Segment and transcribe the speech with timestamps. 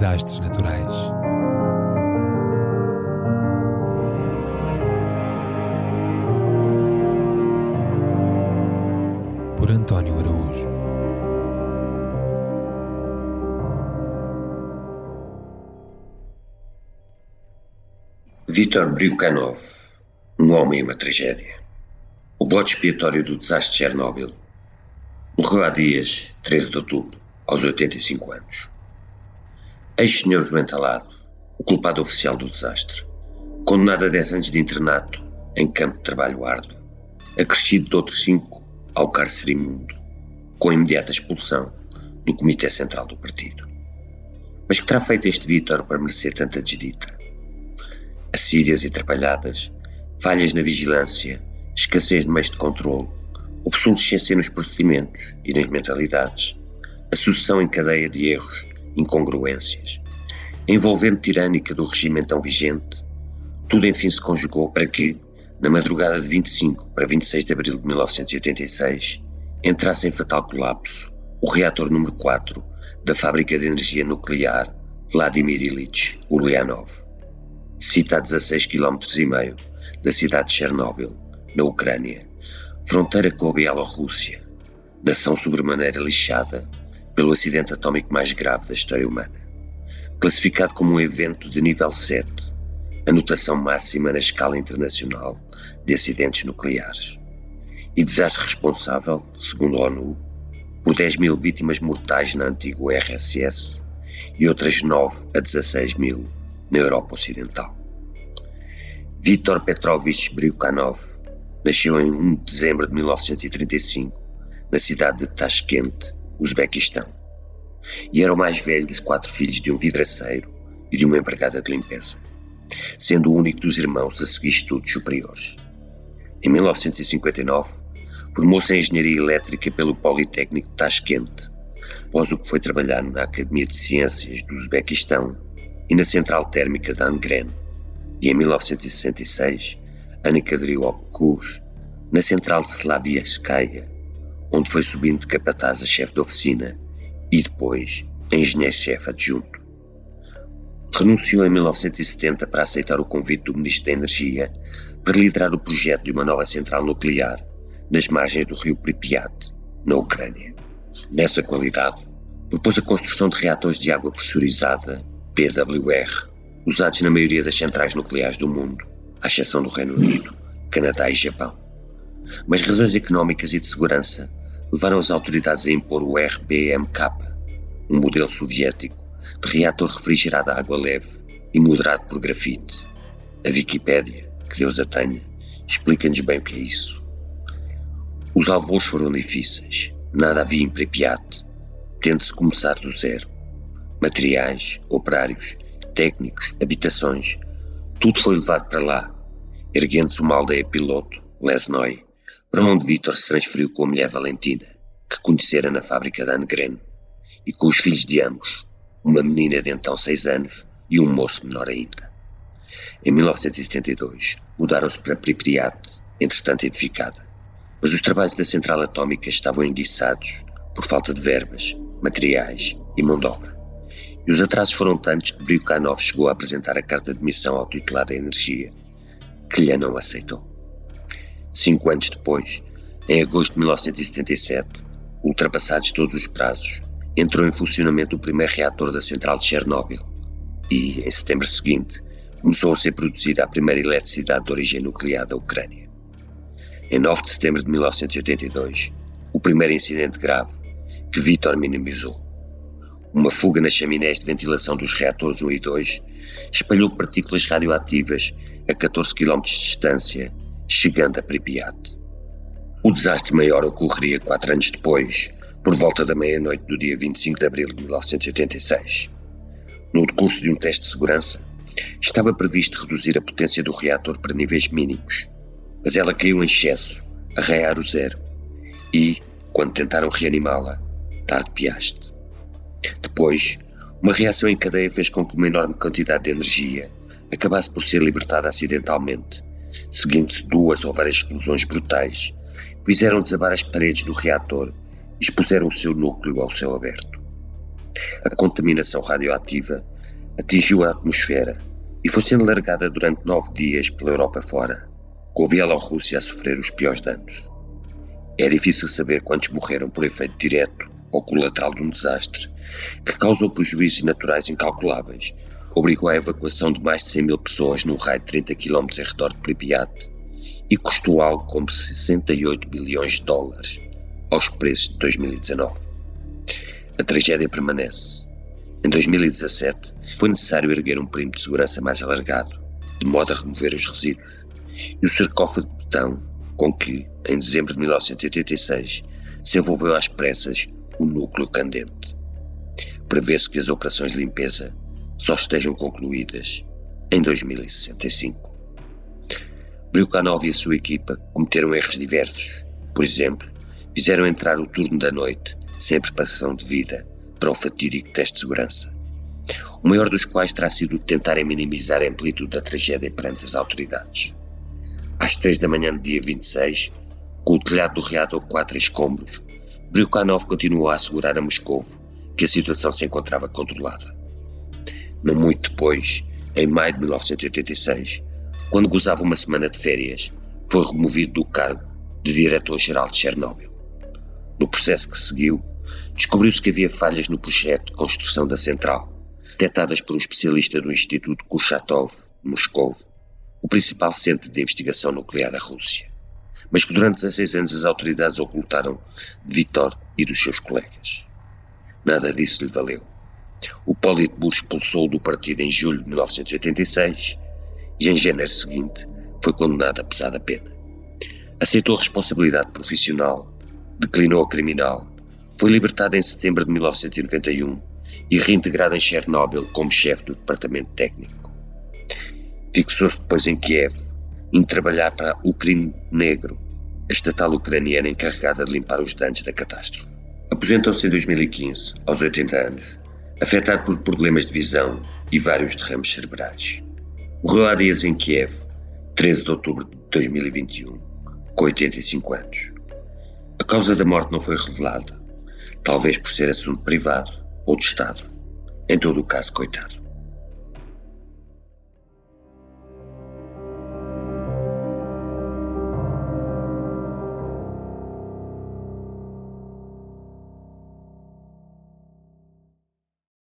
[0.00, 0.94] desastres naturais.
[9.58, 10.70] Por António Araújo.
[18.48, 19.58] Vítor Bryukhanov,
[20.40, 21.60] um homem e uma tragédia.
[22.38, 24.32] O bode expiatório do desastre de Chernobyl.
[25.38, 28.69] Morreu há dias, 13 de outubro, aos 85 anos.
[30.00, 31.06] Ex-senhor do entalado,
[31.58, 33.04] o culpado oficial do desastre,
[33.66, 35.22] condenado a 10 anos de internato
[35.54, 36.78] em campo de trabalho árduo,
[37.38, 38.64] acrescido de outros 5
[38.94, 39.94] ao cárcere imundo,
[40.58, 41.70] com imediata expulsão
[42.24, 43.68] do Comitê Central do Partido.
[44.66, 47.14] Mas que terá feito este Vítor para merecer tanta desdita?
[48.32, 49.70] Assírias e atrapalhadas,
[50.18, 51.38] falhas na vigilância,
[51.76, 53.06] escassez de meios de controle,
[53.66, 56.58] obsolescência nos procedimentos e nas mentalidades,
[57.12, 58.64] a sucessão em cadeia de erros,
[58.96, 60.00] incongruências,
[60.68, 63.04] a tirânica do regime então vigente,
[63.68, 65.20] tudo enfim se conjugou para que,
[65.60, 69.20] na madrugada de 25 para 26 de abril de 1986,
[69.64, 72.64] entrasse em fatal colapso o reator número 4
[73.04, 74.74] da fábrica de energia nuclear
[75.12, 76.88] Vladimir Ilyich Ulyanov.
[77.78, 79.56] Cita a 16 km e meio
[80.02, 81.16] da cidade de Chernobyl,
[81.56, 82.26] na Ucrânia,
[82.86, 84.40] fronteira com a Bielorrússia,
[85.02, 86.68] nação sobremaneira lixada
[87.14, 89.32] pelo acidente atómico mais grave da história humana.
[90.20, 92.54] Classificado como um evento de nível 7,
[93.08, 95.38] anotação máxima na escala internacional
[95.84, 97.18] de acidentes nucleares.
[97.96, 100.16] E desastre responsável, segundo a ONU,
[100.84, 103.82] por 10 mil vítimas mortais na antiga URSS
[104.38, 106.24] e outras 9 a 16 mil
[106.70, 107.76] na Europa Ocidental.
[109.20, 110.98] Viktor Petrovich Bryukhanov
[111.64, 114.18] nasceu em 1 de dezembro de 1935
[114.72, 117.06] na cidade de Tashkent, Uzbequistão,
[118.12, 120.52] e era o mais velho dos quatro filhos de um vidraceiro
[120.90, 122.16] e de uma empregada de limpeza,
[122.98, 125.56] sendo o único dos irmãos a seguir estudos superiores.
[126.42, 127.80] Em 1959,
[128.34, 131.50] formou-se em Engenharia Elétrica pelo Politécnico de Tashkent,
[132.06, 135.36] após o que foi trabalhar na Academia de Ciências do Uzbequistão
[135.88, 137.46] e na Central Térmica de Angren,
[138.22, 139.78] e em 1966
[140.24, 141.10] Anika aderiu ao
[142.12, 143.89] na Central de Slaviaskaya,
[144.52, 146.78] onde foi subindo de capataz a chefe de oficina
[147.32, 149.60] e depois engenheiro-chefe adjunto.
[150.94, 154.52] Renunciou em 1970 para aceitar o convite do Ministro da Energia
[155.04, 157.38] para liderar o projeto de uma nova central nuclear
[157.90, 160.54] nas margens do rio Pripyat, na Ucrânia.
[161.12, 162.08] Nessa qualidade,
[162.48, 166.28] propôs a construção de reatores de água pressurizada, PWR,
[166.66, 168.84] usados na maioria das centrais nucleares do mundo,
[169.22, 170.34] à exceção do Reino Unido,
[170.70, 171.56] Canadá e Japão.
[172.46, 174.30] Mas razões económicas e de segurança
[174.72, 177.00] levaram as autoridades a impor o RBMK,
[177.88, 178.96] um modelo soviético
[179.44, 181.20] de reator refrigerado a água leve
[181.52, 182.86] e moderado por grafite.
[183.44, 185.22] A Wikipédia, que Deus a tenha,
[185.66, 187.02] explica-nos bem o que é isso.
[188.34, 191.44] Os alvos foram difíceis, nada havia em Pripyat,
[192.00, 193.28] tendo-se começar do zero.
[194.00, 195.56] Materiais, operários,
[195.94, 197.38] técnicos, habitações,
[197.98, 199.14] tudo foi levado para lá,
[199.74, 202.02] erguendo-se uma aldeia piloto, Lesnoy,
[202.50, 204.66] para onde Vítor se transferiu com a mulher Valentina,
[205.08, 206.80] que conhecera na fábrica de Angren,
[207.46, 208.66] e com os filhos de ambos,
[209.04, 212.10] uma menina de então seis anos e um moço menor ainda.
[213.04, 217.24] Em 1972, mudaram-se para Pripyat, entretanto edificada,
[217.80, 220.44] mas os trabalhos da central atómica estavam enguiçados
[220.74, 223.56] por falta de verbas, materiais e mão de obra.
[224.26, 227.68] E os atrasos foram tantos que Bryukhanov chegou a apresentar a carta de missão ao
[227.68, 228.72] titular da energia,
[229.52, 230.49] que lhe não aceitou.
[231.52, 232.62] Cinco anos depois,
[233.08, 234.84] em agosto de 1977,
[235.22, 236.80] ultrapassados todos os prazos,
[237.16, 240.00] entrou em funcionamento o primeiro reator da central de Chernobyl
[240.70, 242.00] e, em setembro seguinte,
[242.40, 245.88] começou a ser produzida a primeira eletricidade de origem nuclear da Ucrânia.
[246.90, 248.92] Em 9 de setembro de 1982,
[249.32, 250.52] o primeiro incidente grave
[251.12, 252.18] que Vítor minimizou.
[253.12, 256.02] Uma fuga nas chaminés de ventilação dos reatores 1 e 2
[256.52, 258.32] espalhou partículas radioativas
[258.68, 260.32] a 14 km de distância,
[260.70, 261.98] chegando a Pripyat.
[262.84, 265.28] O desastre maior ocorreria quatro anos depois,
[265.64, 269.10] por volta da meia-noite do dia 25 de abril de 1986.
[269.92, 271.44] No decurso de um teste de segurança,
[272.00, 275.28] estava previsto reduzir a potência do reator para níveis mínimos,
[275.84, 277.02] mas ela caiu em excesso,
[277.36, 278.16] a raiar o zero,
[278.94, 279.18] e,
[279.52, 280.80] quando tentaram reanimá-la,
[281.26, 282.14] tarde piaste.
[283.02, 283.58] Depois,
[284.00, 286.88] uma reação em cadeia fez com que uma enorme quantidade de energia
[287.34, 289.49] acabasse por ser libertada acidentalmente,
[289.90, 292.34] seguindo-se duas ou várias explosões brutais
[292.86, 294.72] fizeram desabar as paredes do reator
[295.20, 297.20] e expuseram o seu núcleo ao céu aberto.
[298.24, 299.84] A contaminação radioativa
[300.38, 301.54] atingiu a atmosfera
[302.02, 304.88] e foi sendo largada durante nove dias pela Europa fora,
[305.34, 307.50] com a Bielorrússia a sofrer os piores danos.
[308.38, 312.48] É difícil saber quantos morreram por efeito direto ou colateral de um desastre
[313.04, 315.34] que causou prejuízos naturais incalculáveis,
[315.74, 319.02] obrigou à evacuação de mais de 100 mil pessoas num raio de 30 km em
[319.02, 320.10] redor de Pripyat
[320.70, 323.80] e custou algo como 68 bilhões de dólares
[324.30, 325.90] aos preços de 2019.
[326.98, 328.28] A tragédia permanece.
[328.84, 332.58] Em 2017, foi necessário erguer um perímetro de segurança mais alargado,
[332.98, 334.46] de modo a remover os resíduos,
[335.02, 336.22] e o sarcófago de betão
[336.56, 339.02] com que, em dezembro de 1986,
[339.44, 340.68] se envolveu às pressas
[340.98, 342.16] o núcleo candente.
[343.08, 344.74] Prevê-se que as operações de limpeza
[345.20, 346.64] só estejam concluídas
[347.12, 348.56] em 2065.
[349.92, 352.66] Brilkanov e a sua equipa cometeram erros diversos.
[352.94, 353.46] Por exemplo,
[353.94, 357.06] fizeram entrar o turno da noite sem preparação devida
[357.38, 358.90] para o fatídico teste de segurança.
[359.82, 364.34] O maior dos quais terá sido tentarem minimizar a amplitude da tragédia perante as autoridades
[365.18, 366.90] às três da manhã do dia 26,
[367.44, 369.42] com o telhado do reator 4 escombros,
[369.90, 372.00] Bryukhanov continuou a assegurar a Moscovo
[372.38, 374.19] que a situação se encontrava controlada.
[375.22, 376.24] Não muito depois,
[376.56, 378.22] em maio de 1986,
[378.70, 380.32] quando gozava uma semana de férias,
[380.70, 381.84] foi removido do cargo
[382.22, 383.70] de diretor-geral de Chernobyl.
[384.58, 385.62] No processo que seguiu,
[386.14, 389.12] descobriu-se que havia falhas no projeto de construção da central,
[389.42, 392.10] detectadas por um especialista do Instituto Kurchatov,
[392.42, 392.94] de Moscou,
[393.62, 396.10] o principal centro de investigação nuclear da Rússia,
[396.70, 398.98] mas que durante 16 anos as autoridades ocultaram
[399.44, 401.26] de Vitor e dos seus colegas.
[402.04, 403.09] Nada disso lhe valeu.
[403.86, 407.38] O Politburo expulsou-o do partido em julho de 1986
[408.00, 409.06] e em janeiro seguinte
[409.42, 410.70] foi condenado a pesada pena.
[411.60, 413.52] Aceitou a responsabilidade profissional,
[413.98, 415.06] declinou a criminal,
[415.58, 417.80] foi libertado em setembro de 1991
[418.30, 421.50] e reintegrado em Chernobyl como chefe do departamento técnico.
[422.74, 423.94] Fixou-se depois em Kiev,
[424.52, 426.58] em trabalhar para o Crime Negro,
[427.08, 430.16] a estatal ucraniana encarregada de limpar os danos da catástrofe.
[430.50, 432.98] Aposentou-se em 2015, aos 80 anos,
[433.42, 435.00] afetado por problemas de visão
[435.32, 436.82] e vários derrames cerebrais.
[437.42, 438.52] Morreu há dias em Kiev,
[439.14, 440.98] 13 de outubro de 2021,
[441.56, 442.72] com 85 anos.
[443.58, 445.12] A causa da morte não foi revelada,
[445.84, 447.32] talvez por ser assunto privado
[447.66, 448.22] ou de Estado.
[448.88, 449.94] Em todo o caso, coitado.